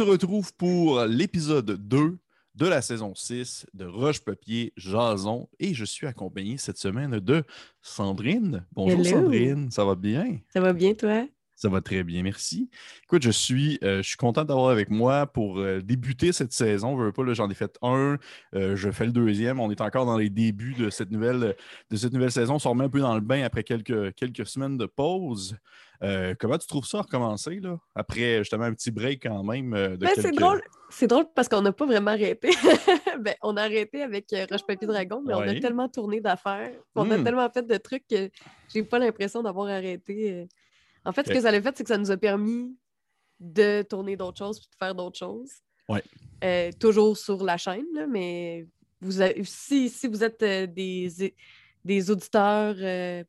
[0.00, 2.16] se retrouve pour l'épisode 2
[2.54, 7.44] de la saison 6 de Roche-Papier Jason et je suis accompagné cette semaine de
[7.82, 8.64] Sandrine.
[8.72, 9.10] Bonjour Hello.
[9.10, 10.38] Sandrine, ça va bien?
[10.54, 11.26] Ça va bien, toi?
[11.60, 12.70] Ça va très bien, merci.
[13.04, 16.98] Écoute, je suis, euh, je suis content d'avoir avec moi pour euh, débuter cette saison.
[16.98, 18.16] Je veux pas, j'en ai fait un,
[18.54, 19.60] euh, je fais le deuxième.
[19.60, 21.54] On est encore dans les débuts de cette nouvelle,
[21.90, 22.54] de cette nouvelle saison.
[22.54, 25.54] On se remet un peu dans le bain après quelques, quelques semaines de pause.
[26.38, 27.76] Comment tu trouves ça recommencer, là?
[27.94, 30.62] Après justement un petit break quand même de Ben, c'est quelques- drôle.
[30.88, 32.48] C'est drôle parce qu'on n'a pas vraiment arrêté.
[33.20, 36.70] ben, on a arrêté avec Roche Papier Dragon, mais on a tellement tourné d'affaires.
[36.94, 37.24] On a Hmm.
[37.24, 38.30] tellement fait de trucs que
[38.72, 40.48] j'ai pas l'impression d'avoir arrêté.
[41.04, 42.76] En fait, ce que ça a fait, c'est que ça nous a permis
[43.38, 45.50] de tourner d'autres choses puis de faire d'autres choses.
[45.88, 46.02] Ouais.
[46.44, 48.66] Euh, toujours sur la chaîne, là, mais
[49.00, 51.34] vous avez- si, si vous êtes euh, des,
[51.84, 53.24] des auditeurs, euh,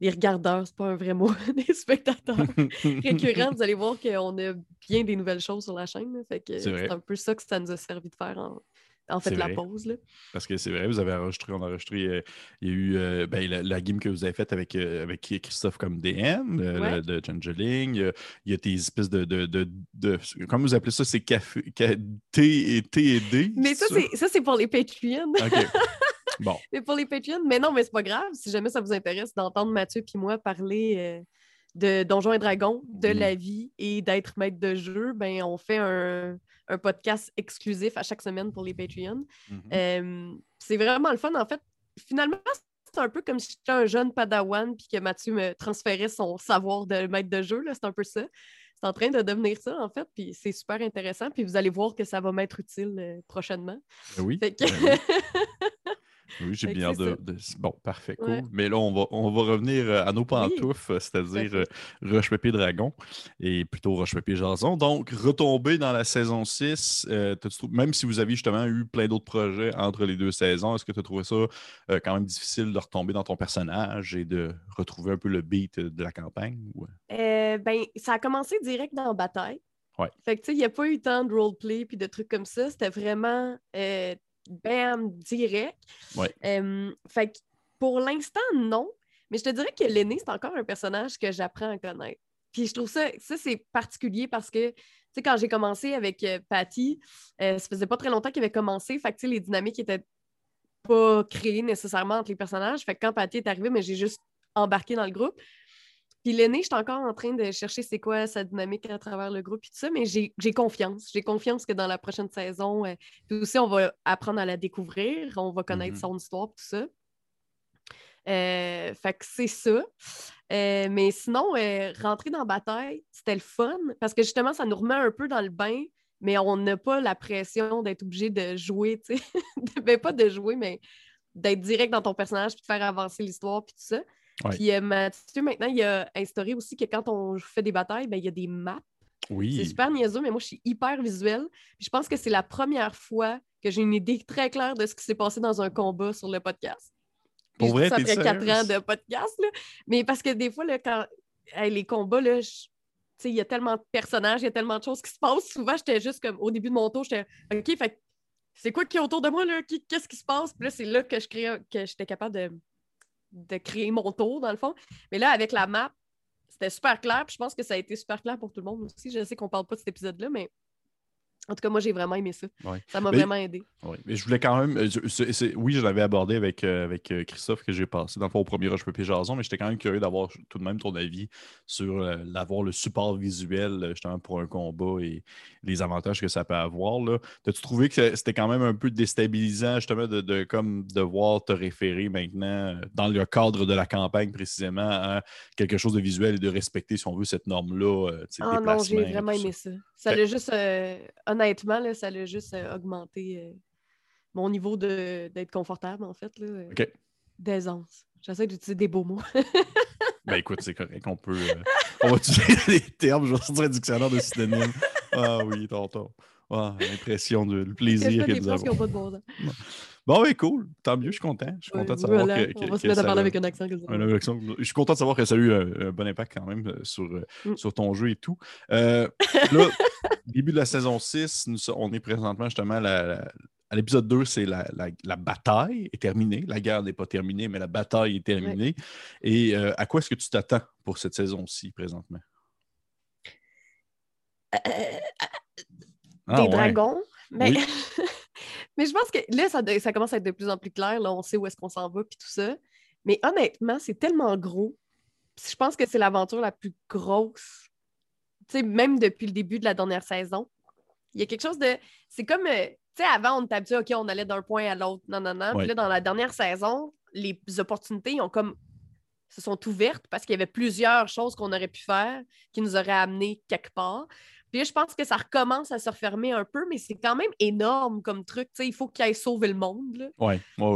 [0.00, 2.36] des regardeurs, c'est pas un vrai mot, des spectateurs
[2.84, 4.52] récurrents, vous allez voir qu'on a
[4.88, 6.12] bien des nouvelles choses sur la chaîne.
[6.12, 6.20] là.
[6.28, 8.60] Fait que c'est un peu ça que ça nous a servi de faire en,
[9.08, 9.54] en fait la vrai.
[9.54, 9.86] pause.
[9.86, 9.94] Là.
[10.32, 12.20] Parce que c'est vrai, vous avez enregistré, on a enregistré, euh,
[12.60, 15.02] il y a eu euh, ben, la, la game que vous avez faite avec, euh,
[15.02, 17.02] avec Christophe comme DM, Ouais.
[17.02, 17.94] de Changeling.
[17.94, 18.12] Il y a-
[18.46, 21.04] il y a tes espèces de, de, de, de- Comment vous appelez ça?
[21.04, 21.94] C'est café, ca-
[22.30, 23.52] thé et T et D?
[23.56, 25.32] Mais ça, c'est ça, c'est pour les Patreons.
[25.44, 25.66] OK.
[26.40, 27.44] Bon, C'est pour les Patreons.
[27.46, 28.24] Mais non, mais c'est pas grave.
[28.32, 31.22] Si jamais ça vous intéresse d'entendre Mathieu puis moi parler
[31.74, 33.14] de Donjons et Dragons, de Oui.
[33.14, 36.36] la vie et d'être maître de jeu, ben on fait un,
[36.72, 39.24] un podcast exclusif à chaque semaine pour les Patreons.
[39.50, 39.62] Mhm.
[39.72, 41.34] Euh, c'est vraiment le fun.
[41.34, 41.60] En fait,
[42.08, 42.38] finalement,
[42.92, 46.36] c'est un peu comme si j'étais un jeune padawan puis que Mathieu me transférait son
[46.38, 47.62] savoir de maître de jeu.
[47.62, 47.72] là.
[47.74, 48.22] C'est un peu ça.
[48.80, 51.30] C'est en train de devenir ça, en fait, puis c'est super intéressant.
[51.30, 53.80] Puis vous allez voir que ça va m'être utile euh, prochainement.
[54.16, 54.38] Ben oui.
[54.42, 55.16] Fait que- ben oui.
[56.40, 58.28] Oui, j'ai bien de, de- Bon, parfait, cool.
[58.30, 58.42] Ouais.
[58.52, 61.56] Mais là, on va, on va revenir euh, à nos pantoufles, c'est-à-dire fait.
[61.56, 61.64] euh,
[62.02, 62.92] Roche-Papier Dragon
[63.40, 64.76] et plutôt Roche-Papier Jason.
[64.76, 68.84] Donc, retomber dans la saison 6, euh, t'as-tu trou- même si vous aviez justement eu
[68.86, 72.14] plein d'autres projets entre les deux saisons, est-ce que tu as trouvé ça euh, quand
[72.14, 75.90] même difficile de retomber dans ton personnage et de retrouver un peu le beat euh,
[75.90, 76.58] de la campagne?
[76.74, 79.60] ou- Euh, ben, ça a commencé direct dans Bataille.
[79.98, 80.08] Ouais.
[80.24, 82.28] Fait que, tu sais, il n'y a pas eu tant de roleplay puis de trucs
[82.28, 82.70] comme ça.
[82.70, 84.14] C'était vraiment, euh,
[84.48, 85.78] bam, direct.
[86.16, 86.34] Ouais.
[86.44, 87.38] Euh, fait que,
[87.78, 88.90] pour l'instant, non.
[89.30, 92.20] Mais je te dirais que l'aîné, c'est encore un personnage que j'apprends à connaître.
[92.52, 94.74] Puis je trouve ça, ça c'est particulier parce que, tu
[95.14, 97.00] sais, quand j'ai commencé avec euh, Patty,
[97.40, 98.98] euh, ça faisait pas très longtemps qu'il avait commencé.
[98.98, 100.04] Fait que, tu sais, les dynamiques étaient
[100.82, 102.82] pas créées nécessairement entre les personnages.
[102.82, 104.20] Fait que quand Patty est arrivée, mais j'ai juste
[104.54, 105.40] embarqué dans le groupe.
[106.22, 109.30] Puis l'aîné, je suis encore en train de chercher c'est quoi sa dynamique à travers
[109.30, 111.10] le groupe et tout ça, mais j'ai confiance.
[111.12, 112.94] J'ai confiance que dans la prochaine saison, euh,
[113.28, 116.00] puis aussi, on va apprendre à la découvrir, on va connaître Mhm.
[116.00, 116.86] son histoire, tout ça.
[118.28, 119.82] Euh, fait que c'est ça.
[120.52, 124.64] Euh, mais sinon, euh, rentrer dans la bataille, c'était le fun parce que justement, ça
[124.64, 125.82] nous remet un peu dans le bain,
[126.20, 129.24] mais on n'a pas la pression d'être obligé de jouer, tu sais.
[129.82, 130.80] ben, pas de jouer, mais
[131.34, 134.02] d'être direct dans ton personnage puis de faire avancer l'histoire puis tout ça.
[134.44, 134.50] Ouais.
[134.56, 138.16] Puis euh, Mathieu, maintenant, il a instauré aussi que quand on fait des batailles, ben,
[138.16, 138.80] il y a des maps.
[139.28, 139.64] C'est Oui.
[139.66, 141.46] super niaiseux, mais moi, je suis hyper visuelle.
[141.78, 144.84] Puis je pense que c'est la première fois que j'ai une idée très claire de
[144.86, 146.92] ce qui s'est passé dans un combat sur le podcast.
[147.58, 149.48] Pour vrai, ça après quatre ans de podcast, là.
[149.86, 151.06] Mais parce que des fois, là, quand
[151.54, 152.68] hey, les combats, là, je- tu
[153.18, 155.18] sais, il y a tellement de personnages, il y a tellement de choses qui se
[155.20, 155.46] passent.
[155.48, 158.00] Souvent, j'étais juste comme, au début de mon tour, j'étais, OK, fait
[158.54, 159.60] c'est quoi qui est autour de moi, là?
[159.62, 160.52] Qu'est-ce qui se passe?
[160.54, 162.50] Puis là, c'est là que je crée, que j'étais capable de,
[163.32, 164.74] de créer mon tour, dans le fond.
[165.10, 165.92] Mais là, avec la map,
[166.48, 167.24] c'était super clair.
[167.26, 169.10] Puis je pense que ça a été super clair pour tout le monde aussi.
[169.10, 170.50] Je sais qu'on parle pas de cet épisode-là, mais
[171.48, 172.46] en tout cas, moi, j'ai vraiment aimé ça.
[172.64, 172.78] Ouais.
[172.88, 173.62] Ça m'a vraiment aidé.
[173.82, 174.76] Oui, mais je voulais quand même.
[174.78, 174.88] euh,
[175.56, 178.38] oui, je l'avais abordé avec, euh, avec euh, Christophe que j'ai passé dans le fond
[178.38, 180.94] au premier Roche Papier Jason, mais j'étais quand même curieux d'avoir tout de même ton
[180.94, 181.28] avis
[181.66, 185.24] sur euh, l'avoir le support visuel justement pour un combat et
[185.64, 187.00] les avantages que ça peut avoir.
[187.44, 191.52] As-tu trouvé que c'était quand même un peu déstabilisant justement de, de comme devoir te
[191.52, 195.22] référer maintenant dans le cadre de la campagne précisément à
[195.56, 198.10] quelque chose de visuel et de respecter, si on veut, cette norme-là?
[198.12, 199.38] euh, Ah non, j'ai vraiment ça?
[199.40, 199.70] aimé ça.
[199.96, 200.50] Ça Fait- l'a juste,
[201.32, 203.52] honnêtement, là, ça l'a juste euh, augmenté euh,
[204.34, 206.88] mon niveau d'être confortable, en fait, là, euh, OK.
[207.38, 208.04] d'aisance.
[208.20, 209.22] J'essaie d'utiliser des beaux mots.
[210.24, 211.04] Ben écoute, c'est correct.
[211.08, 211.36] On peut.
[211.36, 211.62] euh,
[212.04, 213.26] on va utiliser les termes.
[213.26, 214.72] Je vais sortir un dictionnaire de synonymes.
[215.10, 216.12] Ah oui, tonton.
[216.48, 219.20] Ah, l'impression de le plaisir que des nous qui n'ont pas de bon.
[220.06, 220.68] Bon, ben cool.
[220.82, 221.54] Tant mieux, je suis content.
[221.60, 223.18] Je suis content de savoir Voilà, que, que- on va se mettre à ça parler
[223.18, 223.66] a- avec un accent.
[223.88, 226.32] un accent- Je suis content de savoir que ça a eu un, un bon impact
[226.34, 227.56] quand même euh, sur, euh, Mm.
[227.56, 228.36] sur ton jeu et tout.
[228.72, 229.08] Euh,
[229.52, 229.68] là,
[230.26, 233.32] début de la saison 6, nous so- on est présentement justement à la- la-
[233.70, 234.68] à l'épisode 2, c'est la,
[235.04, 236.44] la- bataille est terminée.
[236.48, 238.74] La guerre n'est pas terminée, mais la bataille est terminée.
[239.22, 242.18] Et euh, à quoi est-ce que tu t'attends pour cette saison-ci présentement?
[244.54, 244.58] Euh,
[246.26, 246.48] Ah, des ouais.
[246.50, 247.00] dragons.
[247.30, 247.58] Mais, Oui.
[248.76, 250.98] mais je pense que là, ça, commence à être de plus en plus clair.
[251.00, 252.56] Là, on sait où est-ce qu'on s'en va puis tout ça.
[253.04, 254.76] Mais honnêtement, c'est tellement gros.
[255.38, 257.68] Je pense que c'est l'aventure la plus grosse,
[258.48, 260.48] tu sais, même depuis le début de la dernière saison.
[261.14, 261.76] Il y a quelque chose de.
[262.08, 262.46] C'est comme.
[262.46, 265.02] euh, tu sais, avant, on habitué, OK, on allait d'un point à l'autre.
[265.08, 265.52] Non, non, non.
[265.52, 265.58] Ouais.
[265.58, 268.54] Puis là, dans la dernière saison, les opportunités, ont comme.
[269.28, 272.22] se sont ouvertes parce qu'il y avait plusieurs choses qu'on aurait pu faire
[272.52, 274.06] qui nous auraient amenés quelque part.
[274.52, 277.16] Puis là, je pense que ça recommence à se refermer un peu, mais c'est quand
[277.16, 278.48] même énorme comme truc.
[278.48, 280.12] Tu sais, il faut qu'il aille sauver le monde.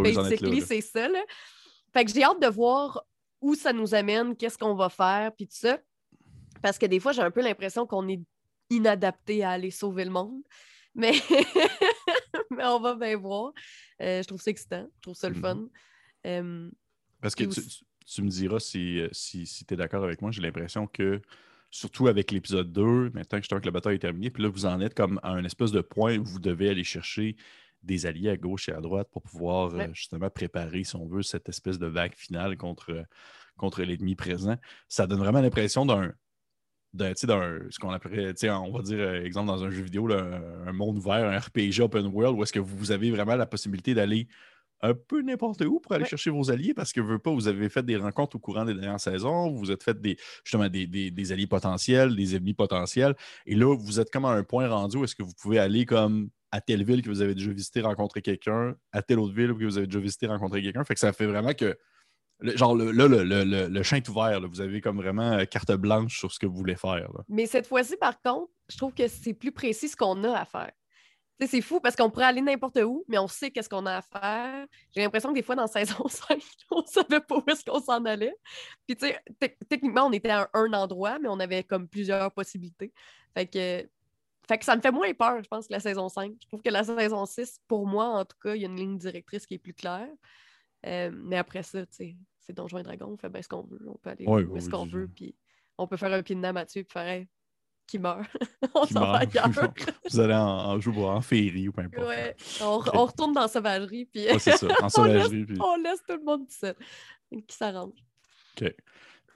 [0.02, 0.66] Basically, là.
[0.66, 1.08] c'est ça.
[1.08, 1.22] Là.
[1.92, 3.04] Fait que j'ai hâte de voir
[3.42, 5.78] où ça nous amène, qu'est-ce qu'on va faire, puis tout ça.
[6.62, 8.20] Parce que des fois, j'ai un peu l'impression qu'on est
[8.70, 10.40] inadapté à aller sauver le monde.
[10.94, 11.12] Mais,
[12.50, 13.52] mais on va bien voir.
[14.00, 14.88] Euh, je trouve ça excitant.
[14.96, 15.68] Je trouve ça le fun.
[16.26, 16.70] Euh,
[17.20, 19.76] Parce que Et tu, aussi- tu- tu me diras si, euh, si, si tu es
[19.76, 21.20] d'accord avec moi, j'ai l'impression que,
[21.70, 24.66] surtout avec l'épisode 2, maintenant que je que la bataille est terminée, puis là, vous
[24.66, 27.36] en êtes comme à un espèce de point où vous devez aller chercher
[27.82, 31.22] des alliés à gauche et à droite pour pouvoir euh, justement préparer, si on veut,
[31.22, 33.02] cette espèce de vague finale contre, euh,
[33.56, 34.56] contre l'ennemi présent.
[34.88, 36.12] Ça donne vraiment l'impression d'un.
[36.94, 39.62] d'un, tu sais, d'un- ce qu'on appellerait, tu sais, on va dire, euh, exemple, dans
[39.62, 40.16] un jeu vidéo, là,
[40.64, 43.46] un, un monde ouvert, un RPG open world, où est-ce que vous avez vraiment la
[43.46, 44.26] possibilité d'aller
[44.82, 46.08] un peu n'importe où pour aller Ouais.
[46.08, 48.74] chercher vos alliés parce que veux pas, vous avez fait des rencontres au courant des
[48.74, 52.54] dernières saisons, vous vous êtes fait des, justement des, des- des alliés potentiels, des ennemis
[52.54, 53.14] potentiels,
[53.46, 55.86] et là, vous êtes comme à un point rendu où est-ce que vous pouvez aller
[55.86, 59.54] comme à telle ville que vous avez déjà visité, rencontrer quelqu'un, à telle autre ville
[59.54, 60.84] que vous avez déjà visité, rencontrer quelqu'un.
[60.84, 61.76] Fait que ça fait vraiment que,
[62.40, 64.46] le- genre, le- là, le, le- le- le champ est ouvert, là.
[64.46, 67.10] vous avez comme vraiment euh, carte blanche sur ce que vous voulez faire.
[67.12, 67.24] là.
[67.28, 70.44] mais cette fois-ci, par contre, je trouve que c'est plus précis ce qu'on a à
[70.44, 70.70] faire.
[71.44, 74.02] C'est fou parce qu'on pourrait aller n'importe où, mais on sait qu'est-ce qu'on a à
[74.02, 74.66] faire.
[74.94, 78.04] J'ai l'impression que des fois, dans saison 5, on savait pas où est-ce qu'on s'en
[78.06, 78.34] allait.
[78.86, 82.32] Puis, tu sais, tec- techniquement, on était à un endroit, mais on avait comme plusieurs
[82.32, 82.92] possibilités.
[83.34, 83.86] Fait que,
[84.48, 86.32] fait que ça me fait moins peur, je pense, que la saison 5.
[86.40, 88.76] Je trouve que la saison 6, pour moi, en tout cas, il y a une
[88.76, 90.08] ligne directrice qui est plus claire.
[90.86, 93.62] Euh, mais après ça, tu sais, c'est Donjons et Dragons, on fait bien ce qu'on
[93.62, 93.80] veut.
[93.88, 95.34] On peut aller Ouais, où est-ce qu'on veut, puis
[95.76, 97.28] on peut faire un pied de à Mathieu, puis faire Hey,
[97.86, 98.20] qui meurt.
[98.74, 99.48] on s'en va ailleurs.
[100.10, 102.08] vous allez en, jouer en féerie ou peu importe.
[102.08, 105.44] Ouais, on, on retourne dans la sauvagerie, puis Ouais, c'est ça, en sauvagerie.
[105.44, 106.74] puis- on laisse tout le monde tout seul.
[107.46, 107.92] Qui s'arrange.
[108.60, 108.74] OK.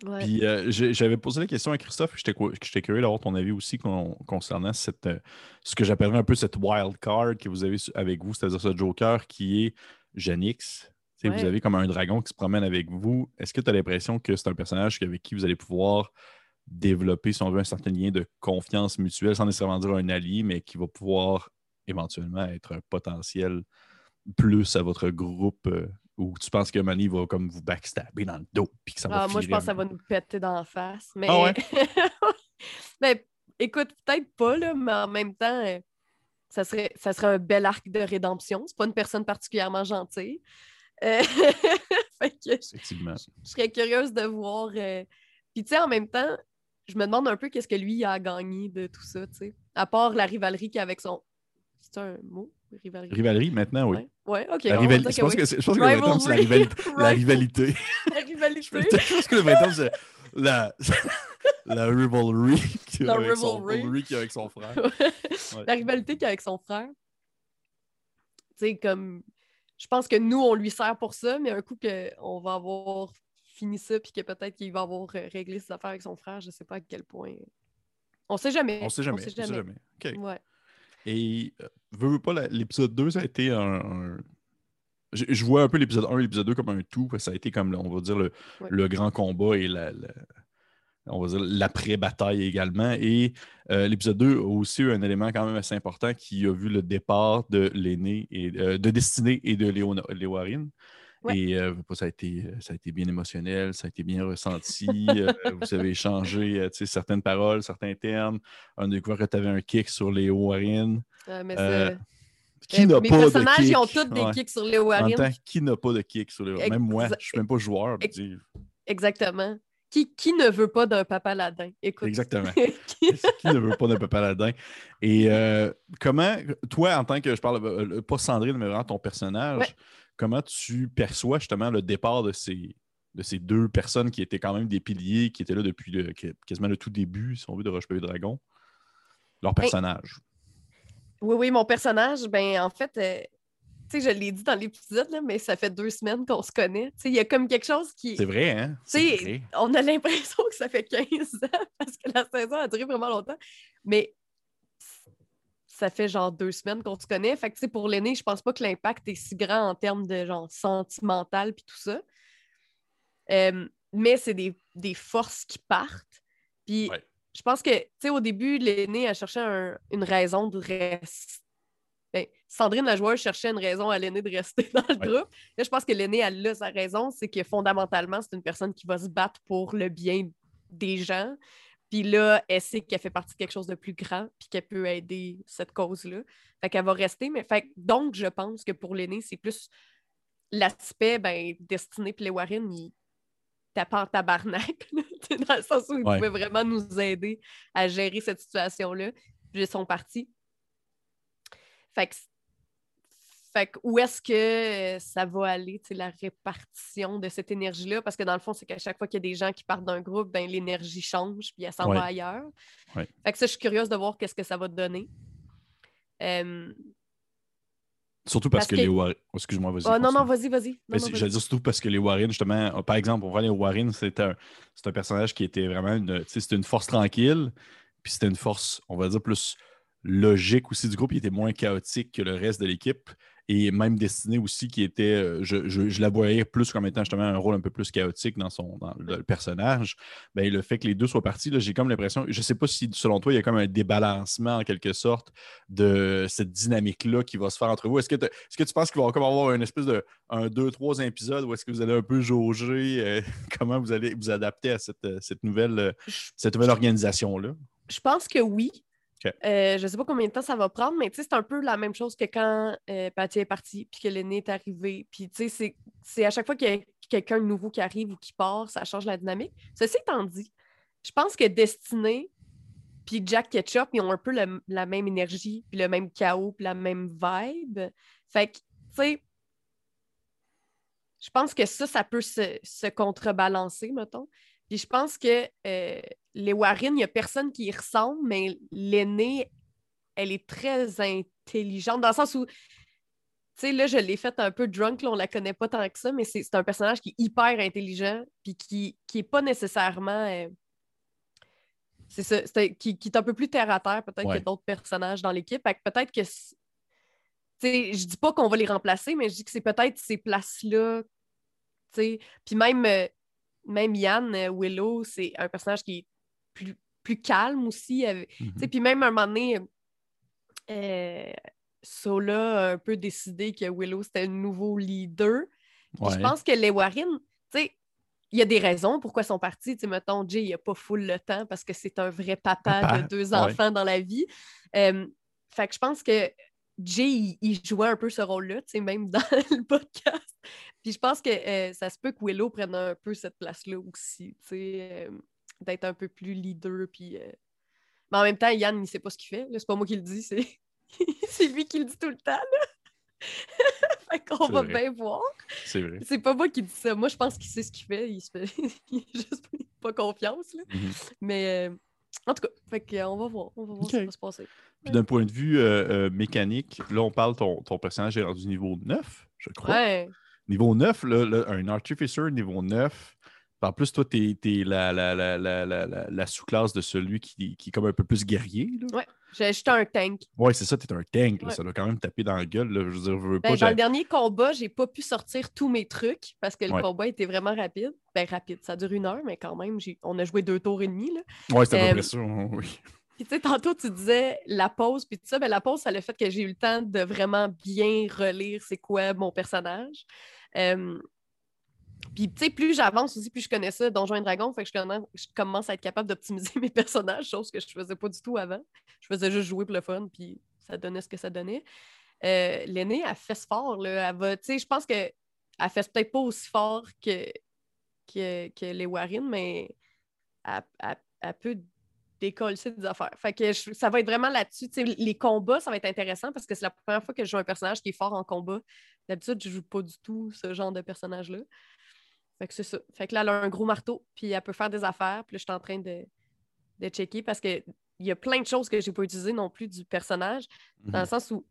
[0.06, 0.19] Ouais.
[0.25, 4.17] Puis euh, j'avais posé la question à Christophe, j'étais curieux d'avoir ton avis aussi con-
[4.26, 5.19] concernant cette, euh,
[5.62, 8.75] ce que j'appellerais un peu cette wild card que vous avez avec vous, c'est-à-dire ce
[8.75, 9.75] Joker qui est
[10.14, 10.91] Janix.
[11.23, 11.29] Ouais.
[11.29, 13.31] Vous avez comme un dragon qui se promène avec vous.
[13.38, 16.12] Est-ce que tu as l'impression que c'est un personnage avec qui vous allez pouvoir
[16.70, 20.43] développer, si on veut, un certain lien de confiance mutuelle, sans nécessairement dire un allié,
[20.43, 21.50] mais qui va pouvoir
[21.87, 23.62] éventuellement être un potentiel
[24.37, 28.37] plus à votre groupe euh, ou tu penses que Manny va comme vous backstabber dans
[28.38, 30.38] le dos puis que ça va Ah, moi, je pense que ça va nous péter
[30.38, 31.11] dans la face.
[31.17, 31.55] Mais, Ah ouais?
[33.00, 33.26] mais
[33.58, 35.81] écoute, peut-être pas, là, mais en même temps, euh,
[36.49, 38.62] ça serait, ça serait un bel arc de rédemption.
[38.66, 40.43] C'est pas une personne particulièrement gentille.
[41.02, 41.23] Euh,
[42.23, 43.14] fait que Effectivement.
[43.16, 44.70] je serais curieuse de voir.
[44.76, 45.05] euh,
[45.55, 46.37] Puis, tu sais, en même temps,
[46.90, 49.54] je me demande un peu qu'est-ce que lui a gagné de tout ça, tu sais.
[49.75, 51.23] À part la rivalerie qu'il a avec son.
[51.80, 52.50] C'est un mot?
[52.85, 53.12] Rivalerie?
[53.14, 53.97] Rivalerie, maintenant, oui.
[54.26, 54.64] Ouais, ouais, ok.
[54.64, 54.80] La
[55.11, 55.37] Je pense oui.
[55.37, 57.75] que, je pense que le terme, c'est la, la rivalité.
[58.14, 58.78] La rivalité.
[58.90, 59.90] je pense que le terme, c'est
[60.35, 60.73] la,
[61.66, 63.73] la rivalry qu'il a avec son- a
[64.18, 64.76] avec son frère.
[64.76, 65.64] Ouais.
[65.66, 66.88] La rivalité qu'il a avec son frère.
[68.50, 69.23] Tu sais, comme.
[69.78, 73.12] Je pense que nous, on lui sert pour ça, mais un coup qu'on va avoir
[73.61, 76.40] fini ça, puis que peut-être qu'il va avoir euh, réglé ses affaires avec son frère,
[76.40, 77.33] je sais pas à quel point.
[78.29, 78.81] On sait jamais.
[78.83, 79.21] On sait jamais.
[79.21, 79.73] On sait jamais.
[80.05, 80.12] OK.
[80.19, 80.38] Ouais.
[81.07, 83.61] Et euh, veux, veux pas, l'épisode 2, ça a été un.
[83.61, 84.19] un-
[85.12, 87.25] Je, je vois un peu l'épisode 1 et l'épisode 2 comme un tout, parce que
[87.25, 88.69] ça a été comme, on va dire, le, Ouais.
[88.71, 90.09] le grand combat et la, la-
[91.07, 92.93] on va dire l'après-bataille également.
[92.93, 93.33] Et
[93.71, 96.69] euh, l'épisode 2 a aussi eu un élément quand même assez important qui a vu
[96.69, 99.67] le départ de l'aîné et euh, de Destinée et de
[100.12, 100.71] Léoarine.
[101.23, 101.39] Ouais.
[101.39, 104.89] Et euh, ça, a été, ça a été bien émotionnel, ça a été bien ressenti.
[105.11, 108.39] euh, vous avez échangé certaines paroles, certains termes.
[108.79, 111.03] On a découvert que tu avais un kick sur Léo Warren.
[111.29, 111.57] Euh, mais
[112.69, 113.69] Qui Euh, n'a mes pas de personnages, kick?
[113.69, 114.31] ils ont tous des Ouais.
[114.33, 115.15] kicks sur En même Warren.
[115.15, 117.47] temps, qui n'a pas de kick sur Léo Ex- Même moi, je ne suis même
[117.47, 117.99] pas joueur.
[118.00, 118.19] ex-
[118.87, 119.57] Exactement.
[119.91, 121.71] Qui, qui ne veut pas d'un papa ladin?
[121.83, 122.07] Écoute.
[122.09, 122.50] Exactement.
[122.87, 124.53] Qui- qui ne veut pas d'un papa ladin?
[125.03, 126.37] Et euh, comment,
[126.71, 129.67] toi, en tant que, je parle euh, pas Sandrine, mais vraiment ton personnage, Ouais.
[130.21, 132.77] Comment tu perçois justement le départ de ces,
[133.15, 136.12] de ces deux personnes qui étaient quand même des piliers, qui étaient là depuis le-
[136.47, 138.39] quasiment le tout début, si on veut, de Roche Dragon?
[139.43, 140.21] Leur Ben, personnage.
[141.23, 143.21] Oui, oui, mon personnage, ben en fait, euh,
[143.91, 146.91] tu sais, je l'ai dit dans l'épisode, mais ça fait deux semaines qu'on se connaît.
[146.93, 148.17] Tu sais, il y a comme quelque chose qui.
[148.19, 148.77] C'est vrai, hein?
[148.93, 149.43] Vrai.
[149.57, 153.09] on a l'impression que ça fait 15 ans parce que la saison a duré vraiment
[153.09, 153.39] longtemps.
[153.85, 154.15] Mais
[155.80, 157.34] ça fait genre deux semaines qu'on se connaît.
[157.37, 159.75] Fait que, tu sais, pour l'aîné, je pense pas que l'impact est si grand en
[159.75, 162.02] termes de genre sentimental puis tout ça.
[163.30, 164.54] Euh, mais c'est des,
[164.94, 166.22] forces qui partent.
[166.66, 166.90] Puis
[167.34, 169.40] je pense que, tu sais, au début, l'aîné a cherché
[169.90, 171.40] une raison de rester.
[172.12, 175.28] Ben, Sandrine, la joueuse, cherchait une raison à l'aîné de rester dans le groupe.
[175.56, 178.75] Là, je pense que l'aîné, elle a sa raison, c'est que fondamentalement, c'est une personne
[178.75, 180.28] qui va se battre pour le bien
[180.70, 181.34] des gens.
[181.90, 184.66] Puis là, elle sait qu'elle fait partie de quelque chose de plus grand, puis qu'elle
[184.66, 186.23] peut aider cette cause-là.
[186.61, 187.30] Fait qu'elle va rester.
[187.30, 189.68] Mais fait donc, je pense que pour l'aîné, c'est plus
[190.52, 192.92] l'aspect, ben, Destiné puis les Warren, ils
[193.75, 194.88] tapent en tabarnak,
[195.49, 197.40] dans le sens où ils pouvaient vraiment nous aider
[197.75, 199.11] à gérer cette situation-là.
[199.52, 200.28] Puis ils sont partis.
[201.94, 202.14] Fait que
[203.52, 208.02] fait où est-ce que euh, ça va aller, la répartition de cette énergie-là?
[208.02, 209.64] Parce que dans le fond, c'est qu'à chaque fois qu'il y a des gens qui
[209.64, 212.45] partent d'un groupe, ben, l'énergie change puis elle s'en va ailleurs.
[212.95, 215.09] Fait que ça, je suis curieuse de voir qu'est-ce que ça va donner.
[218.26, 219.14] Surtout parce, que, les Warren.
[219.35, 219.85] Excuse-moi, vas-y.
[219.87, 220.78] Oh, non, non, vas-y, vas-y.
[220.88, 223.49] je veux dire surtout parce que les Warren, justement, euh, par exemple, on voit les
[223.49, 224.37] Warren, c'est un,
[224.85, 226.23] un personnage qui était vraiment une.
[226.26, 227.50] C'était une force tranquille,
[228.02, 229.57] puis c'était une force, on va dire, plus
[230.02, 231.12] logique aussi du groupe.
[231.12, 233.11] Il était moins chaotique que le reste de l'équipe
[233.52, 237.37] et même Destiné aussi, qui était, euh, je, la voyais plus comme étant justement un
[237.37, 239.97] rôle un peu plus chaotique dans, son, dans le, personnage,
[240.37, 242.69] ben, le fait que les deux soient partis, j'ai comme l'impression, je ne sais pas
[242.69, 245.33] si selon toi, il y a comme un débalancement en quelque sorte
[245.69, 247.99] de cette dynamique-là qui va se faire entre vous.
[247.99, 251.45] Est-ce que, tu penses qu'il va encore avoir une espèce de un, deux, trois épisodes
[251.45, 253.21] où est-ce que vous allez un peu jauger euh,
[253.59, 255.92] comment vous allez vous adapter à cette, euh, cette nouvelle,
[256.37, 257.57] cette nouvelle organisation-là?
[257.90, 258.71] Je pense que oui.
[259.27, 261.61] Euh, je ne sais pas combien de temps ça va prendre, mais c'est un peu
[261.61, 265.07] la même chose que quand euh, Patty est parti puis que l'aîné est arrivé.
[265.11, 265.31] Puis
[266.03, 268.69] c'est à chaque fois qu'il y a quelqu'un de nouveau qui arrive ou qui part,
[268.71, 269.53] ça change la dynamique.
[269.75, 270.50] Ceci étant dit,
[271.03, 272.31] je pense que Destiné
[273.05, 274.31] puis Jack Ketchup, ils ont un peu
[274.69, 277.81] la même énergie, puis le même chaos, puis la même vibe.
[278.29, 278.62] Fait que, tu
[278.93, 279.23] sais,
[281.21, 284.29] je pense que ça, ça peut se, se contrebalancer, mettons.
[284.71, 286.00] Puis je pense que euh,
[286.35, 289.50] les Warren, il n'y a personne qui y ressemble, mais l'aînée,
[290.15, 292.53] elle est très intelligente, dans le sens où, tu
[293.57, 295.99] sais, là, je l'ai faite un peu drunk, là, on la connaît pas tant que
[295.99, 300.29] ça, mais c'est un personnage qui est hyper intelligent, puis qui n'est pas nécessairement.
[300.29, 300.49] Euh,
[302.09, 305.21] c'est ça, qui, qui, est un peu plus terre à terre, peut-être, que d'autres personnages
[305.21, 305.62] dans l'équipe.
[305.65, 306.23] Peut-être que.
[306.23, 306.55] sais,
[307.93, 311.03] je dis pas qu'on va les remplacer, mais je dis que c'est peut-être ces places-là.
[311.93, 312.21] Puis
[312.55, 312.85] même.
[312.87, 313.09] Euh,
[313.71, 316.07] même Yann euh, Willow, c'est un personnage qui est
[316.55, 318.05] plus, plus calme aussi.
[318.41, 318.69] Mhm.
[318.69, 319.59] Puis même à un moment donné,
[320.71, 321.33] euh,
[321.83, 325.43] Sola a un peu décidé que Willow, c'était le nouveau leader.
[325.95, 327.19] Je pense que les Warren,
[328.33, 329.77] il y a des raisons pourquoi ils sont partis.
[329.79, 333.03] sais, mettons, Jay, il n'a pas full le temps parce que c'est un vrai papa,
[333.03, 334.27] de deux enfants dans la vie.
[334.77, 335.07] Euh,
[335.53, 336.31] fait que je pense que
[336.83, 340.29] Jay, il, jouait un peu ce rôle-là, même dans le podcast.
[340.82, 343.78] Puis je pense que euh, ça se peut que Willow prenne un peu cette place-là
[343.78, 345.10] aussi, euh,
[345.60, 346.87] d'être un peu plus leader.
[346.90, 347.32] Puis, euh,
[348.10, 349.46] Mais en même temps, Yann, il ne sait pas ce qu'il fait.
[349.52, 350.46] C'est pas moi qui le dis, c'est,
[351.28, 352.40] c'est lui qui le dit tout le temps.
[354.10, 355.20] fait qu'on va bien voir.
[355.66, 355.99] C'est vrai.
[356.02, 356.94] C'est pas moi qui dis ça.
[356.94, 358.10] Moi, je pense qu'il sait ce qu'il fait.
[358.10, 358.46] Il se fait
[359.14, 359.49] juste
[359.82, 360.54] pas confiance.
[360.54, 360.62] Là.
[360.70, 361.12] Mm-hmm.
[361.20, 361.70] Mais
[362.26, 363.50] en tout cas, fait on va voir.
[363.56, 364.46] On va voir ce qui va se passer.
[364.82, 365.58] Puis d'un point de vue
[366.10, 369.75] mécanique, là, on parle ton, ton personnage est rendu niveau 9, je crois.
[369.75, 370.08] Ouais.
[370.50, 373.16] Niveau 9, là, un Artificer niveau 9.
[373.62, 377.73] En plus, toi, tu es, la, la, la, la sous-classe de celui qui, qui, est
[377.73, 378.69] comme un peu plus guerrier.
[379.33, 380.23] J'ai acheté un tank.
[380.37, 381.52] Ouais, c'est ça, tu es un tank.
[381.52, 382.69] Ça doit quand même taper dans la gueule.
[382.73, 385.69] Je veux dire, je veux ben, dans le dernier combat, j'ai pas pu sortir tous
[385.69, 387.92] mes trucs parce que le combat était vraiment rapide.
[388.14, 390.88] Ben, rapide, ça dure une heure, mais quand même, on a joué deux tours et
[390.88, 391.12] demi.
[391.52, 392.80] Ouais, c'était à peu euh, ça, oui.
[393.14, 395.38] Puis, tu sais, tantôt, tu disais la pause, puis tout ça.
[395.38, 398.07] Ben, la pause, ça a le fait que j'ai eu le temps de vraiment bien
[398.11, 400.07] relire c'est quoi mon personnage.
[402.14, 404.71] Puis, tu sais, plus j'avance aussi, plus je connais ça, Donjons et Dragons, fait que
[404.71, 408.37] je commence, à être capable d'optimiser mes personnages, chose que je faisais pas du tout
[408.37, 408.61] avant.
[409.00, 411.64] Je faisais juste jouer pour le fun, puis ça donnait ce que ça donnait.
[412.25, 414.11] Euh, L'aînée, elle fait fort, là.
[414.11, 415.12] Elle va, tu sais, je pense qu'elle
[415.71, 417.30] fait peut-être pas aussi fort que,
[418.12, 419.75] que, les Warren, mais
[420.45, 421.59] elle, peut
[422.21, 423.11] décoller des affaires.
[423.17, 424.69] Fait que ça va être vraiment là-dessus.
[424.77, 427.39] Les combats, ça va être intéressant parce que c'est la première fois que je joue
[427.39, 428.61] un personnage qui est fort en combat.
[429.09, 431.39] D'habitude, je joue pas du tout ce genre de personnage-là.
[432.39, 432.79] Fait que c'est ça.
[432.95, 435.25] Fait que là, elle a un gros marteau, puis elle peut faire des affaires.
[435.27, 436.07] Puis là, je suis en train de,
[436.79, 437.62] de checker parce qu'il
[437.99, 440.47] y a plein de choses que j'ai pas utilisées non plus du personnage,
[440.85, 441.09] dans le mhm.
[441.09, 441.45] sens où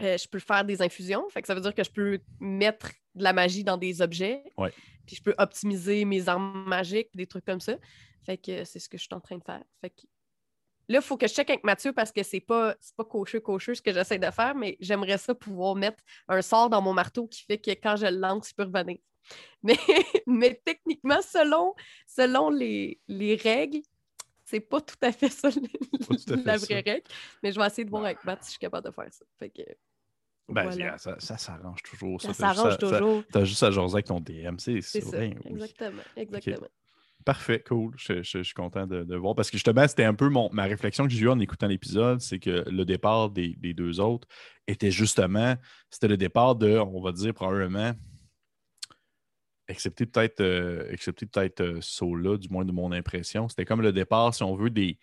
[0.00, 1.28] euh, je peux faire des infusions.
[1.30, 4.42] Fait que ça veut dire que je peux mettre de la magie dans des objets.
[5.06, 7.76] Puis je peux optimiser mes armes magiques, des trucs comme ça.
[8.24, 9.62] Fait que c'est ce que je suis en train de faire.
[9.80, 10.02] Fait que
[10.88, 13.74] Là, il faut que je check avec Mathieu parce que c'est pas, pas cocheux, cocheux
[13.74, 17.26] ce que j'essaie de faire, mais j'aimerais ça pouvoir mettre un sort dans mon marteau
[17.26, 18.98] qui fait que quand je le lance, il peut revenir.
[19.62, 19.78] Mais,
[20.26, 21.74] mais techniquement, selon,
[22.06, 23.80] selon les, les règles,
[24.44, 25.48] c'est pas tout à fait ça
[26.44, 27.02] la vraie règle.
[27.42, 29.24] Mais je vais essayer de voir avec Matt si je suis capable de faire ça.
[29.38, 29.62] Fait que,
[30.50, 32.20] ben, ça, ça s'arrange toujours.
[32.20, 33.24] Ça, s'arrange toujours.
[33.32, 34.58] T'as juste à jaser avec ton DM.
[34.58, 35.24] C'est ça.
[35.24, 36.02] Exactement.
[36.16, 36.68] Exactement.
[37.24, 37.94] Parfait, cool.
[37.96, 39.34] Je, suis content de, voir.
[39.34, 42.20] Parce que justement, c'était un peu mon, ma réflexion que j'ai eue en écoutant l'épisode,
[42.20, 44.28] c'est que le départ des, deux autres
[44.66, 45.56] était justement,
[45.90, 47.92] c'était le départ de, on va dire probablement,
[49.68, 53.48] excepté peut-être euh, peut-être euh, Sola, du moins de mon impression.
[53.48, 54.98] C'était comme le départ, si on veut, des,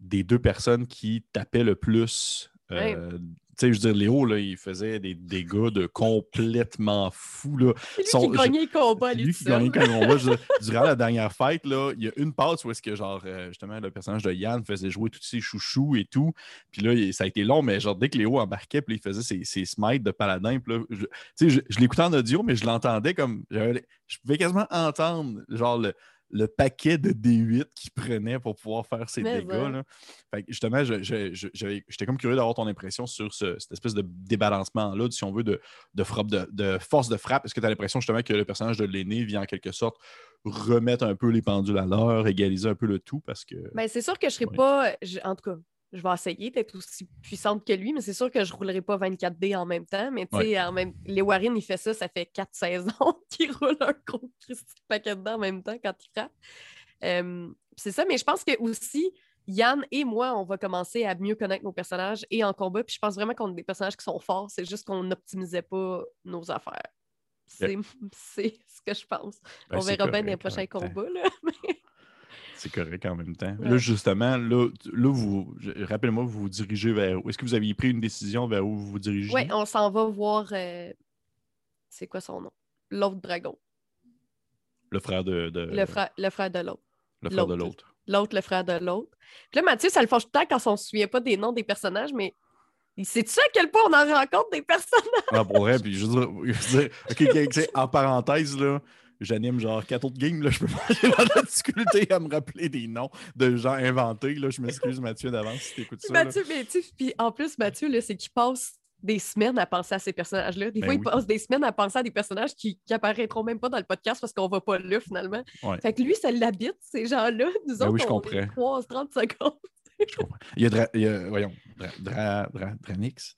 [0.00, 3.18] des deux personnes qui tapaient le plus euh,
[3.58, 7.58] tu sais, je veux dire, Léo, là, il faisait des dégâts de complètement fou.
[7.58, 7.74] Là.
[7.98, 9.34] lui qui gagnait le combat, lui.
[9.34, 10.36] qui gagnait le combat.
[10.62, 13.48] durant la dernière fête, là, il y a une passe où est-ce que, genre, euh,
[13.48, 16.32] justement, le personnage de Yann faisait jouer tous ses chouchous et tout.
[16.70, 19.22] Puis là, ça a été long, mais genre, dès que Léo embarquait, puis il faisait
[19.22, 21.04] ses, ses smites de paladin, puis là, je,
[21.48, 23.44] je, je l'écoutais en audio, mais je l'entendais comme.
[23.50, 25.92] Je pouvais quasiment entendre, genre, le,
[26.32, 29.82] le paquet de D8 qu'il prenait pour pouvoir faire ses dégâts.
[30.48, 35.44] justement, j'étais comme curieux d'avoir ton impression sur cette espèce de débalancement-là, si on veut,
[35.44, 35.60] de,
[36.02, 37.44] frappe, de, force de frappe.
[37.44, 39.96] Est-ce que tu as l'impression justement que le personnage de l'aîné vient en quelque sorte
[40.44, 43.20] remettre un peu les pendules à l'heure, égaliser un peu le tout?
[43.20, 43.56] Parce que.
[43.74, 44.92] Ben, c'est sûr que je ne serais pas.
[45.24, 45.58] en tout cas,
[45.92, 48.80] je vais essayer d'être aussi puissante que lui, mais c'est sûr que je ne roulerai
[48.80, 50.10] pas 24 d en même temps.
[50.10, 50.94] Mais tu sais, même...
[51.04, 52.90] les Warren, il fait ça, ça fait quatre saisons
[53.30, 54.30] qu'il roule un gros
[54.88, 56.32] paquet dedans en même temps quand il frappe.
[57.76, 59.12] c'est ça, mais je pense que aussi,
[59.46, 62.84] Yann et moi, on va commencer à mieux connaître nos personnages et en combat.
[62.84, 65.62] Puis je pense vraiment qu'on a des personnages qui sont forts, c'est juste qu'on n'optimisait
[65.62, 66.90] pas nos affaires.
[68.12, 69.38] C'est ce que je pense.
[69.68, 71.08] Ben, on verra bien dans les prochains combats.
[71.10, 71.28] Là,
[72.62, 73.56] c'est correct en même temps.
[73.58, 77.28] Là, justement, là, là vous, rappelez-moi, vous vous dirigez vers où?
[77.28, 79.34] Est-ce que vous aviez pris une décision vers où vous vous dirigez?
[79.34, 80.46] Oui, on s'en va voir.
[80.52, 80.92] Euh,
[81.88, 82.52] c'est quoi son nom?
[82.90, 83.58] L'autre dragon.
[84.90, 85.50] Le frère de.
[85.54, 86.82] Le, frère, le frère de l'autre.
[87.22, 87.94] Le frère de l'autre.
[88.06, 89.16] L'autre, le frère de l'autre.
[89.50, 91.20] Puis là, Mathieu, ça le fâche tout le temps quand on ne se souvient pas
[91.20, 92.34] des noms des personnages, mais
[92.96, 95.24] il sait-tu à quel point on en rencontre des personnages?
[95.32, 98.80] Ah, pour vrai, puis je veux dire, OK, en parenthèse, là,
[99.24, 102.86] j'anime genre quatre autres games, là, je peux pas la difficulté à me rappeler des
[102.86, 104.34] noms de gens inventés.
[104.34, 104.50] Là.
[104.50, 106.12] Je m'excuse, Mathieu, d'avance si tu écoutes ça.
[106.12, 109.98] Mathieu, mais tu puis en plus, Mathieu, c'est qu'il passe des semaines à penser à
[109.98, 110.70] ces personnages-là.
[110.70, 113.42] Des ben fois, il passe des semaines à penser à des personnages qui, qui apparaîtront
[113.42, 115.42] même pas dans le podcast parce qu'on va pas là, finalement.
[115.80, 117.48] Fait que lui, ça l'habite, ces gens-là.
[117.66, 118.46] Nous ben autres, je comprends.
[118.46, 119.58] 3, 30 secondes.
[120.08, 120.38] je comprends.
[120.56, 120.86] Il y a, Dra...
[120.94, 121.52] il y a voyons,
[121.98, 122.46] Dra...
[122.52, 122.72] Dra...
[122.80, 123.34] Dranix.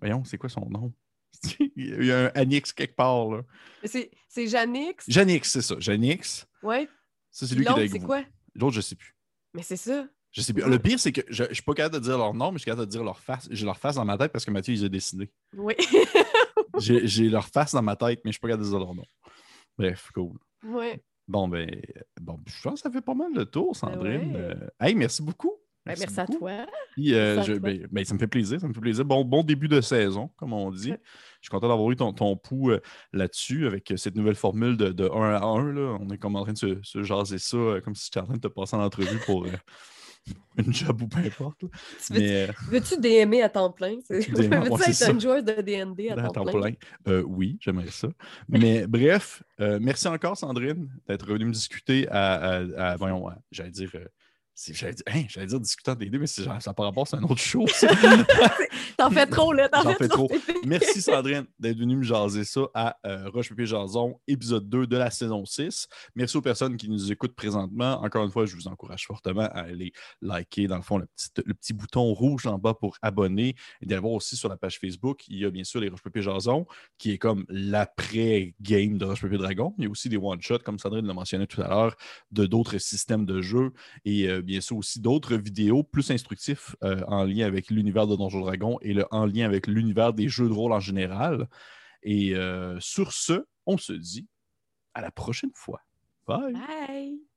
[0.00, 0.92] Voyons, c'est quoi son nom?
[1.76, 3.30] Il y a un Anix quelque part.
[3.30, 3.42] Là.
[3.84, 5.04] C'est Janix?
[5.08, 5.76] Janix, c'est ça.
[5.78, 6.46] Janix.
[6.62, 6.88] Ouais.
[7.30, 8.22] Ça, c'est lui qui c'est quoi?
[8.54, 9.14] L'autre, je sais plus.
[9.54, 10.06] Mais c'est ça.
[10.32, 10.62] Je sais plus.
[10.68, 12.62] Le pire, c'est que je ne suis pas capable de dire leur nom, mais je
[12.62, 13.48] suis capable de dire leur face.
[13.50, 15.30] J'ai leur face dans ma tête parce que Mathieu, ils ont dessiné.
[15.56, 15.74] Oui.
[16.78, 18.94] J'ai leur face dans ma tête, mais je ne suis pas capable de dire leur
[18.94, 19.04] nom.
[19.76, 20.38] Bref, cool.
[20.64, 20.92] Oui.
[21.26, 21.68] Bon, ben,
[22.20, 24.34] bon, je pense que ça fait pas mal le tour, Sandrine.
[24.36, 25.54] Euh, hey, merci beaucoup.
[25.90, 26.66] Ben, merci, à toi.
[26.98, 29.04] Euh, ben, ben, ça me fait plaisir, ça me fait plaisir.
[29.04, 30.92] Bon, bon début de saison, comme on dit.
[31.40, 32.80] Je suis content d'avoir eu ton, ton pouls euh,
[33.12, 35.72] là-dessus avec cette nouvelle formule de, de 1 à 1.
[35.72, 35.98] Là.
[36.00, 38.34] On est comme en train de se, jaser ça, euh, comme si j'étais en train
[38.34, 39.46] de te passer en entrevue pour
[40.58, 41.62] une job ou peu importe.
[42.10, 43.96] Veux-tu DMer à temps plein?
[44.10, 46.74] Veux-tu être une joueuse de DND à, temps, plein?
[47.24, 48.08] oui, j'aimerais ça.
[48.48, 53.90] Mais bref, merci encore, Sandrine, d'être venue me discuter à, à voyons, j'allais dire
[54.68, 57.72] J'allais dire, hein, dire discutant des deux, mais ça par rapport, c'est un autre chose.
[58.98, 59.68] T'en fais trop, là.
[59.68, 60.30] T'en fais, trop.
[60.66, 65.10] Merci, Sandrine, d'être venue me jaser ça à euh, Roche Jason, épisode 2 de la
[65.10, 65.88] saison 6.
[66.14, 68.02] Merci aux personnes qui nous écoutent présentement.
[68.02, 71.30] Encore une fois, je vous encourage fortement à aller liker, dans le fond, le petit,
[71.44, 74.78] le petit bouton rouge en bas pour abonner et d'aller voir aussi sur la page
[74.78, 75.24] Facebook.
[75.28, 76.66] Il y a bien sûr les Roche Pépé Jason,
[76.98, 79.74] qui est comme l'après-game de Roche Dragon.
[79.78, 81.96] Il y a aussi des one-shots, comme Sandrine l'a mentionné tout à l'heure,
[82.30, 83.72] de d'autres systèmes de jeu.
[84.04, 88.16] Et euh, bien sûr aussi d'autres vidéos plus instructifs euh, en lien avec l'univers de
[88.16, 91.48] Donjons Dragon et en lien avec l'univers des jeux de rôle en général.
[92.02, 94.26] Et euh, sur ce, on se dit
[94.94, 95.80] à la prochaine fois.
[96.26, 96.52] Bye.
[96.52, 97.29] Bye.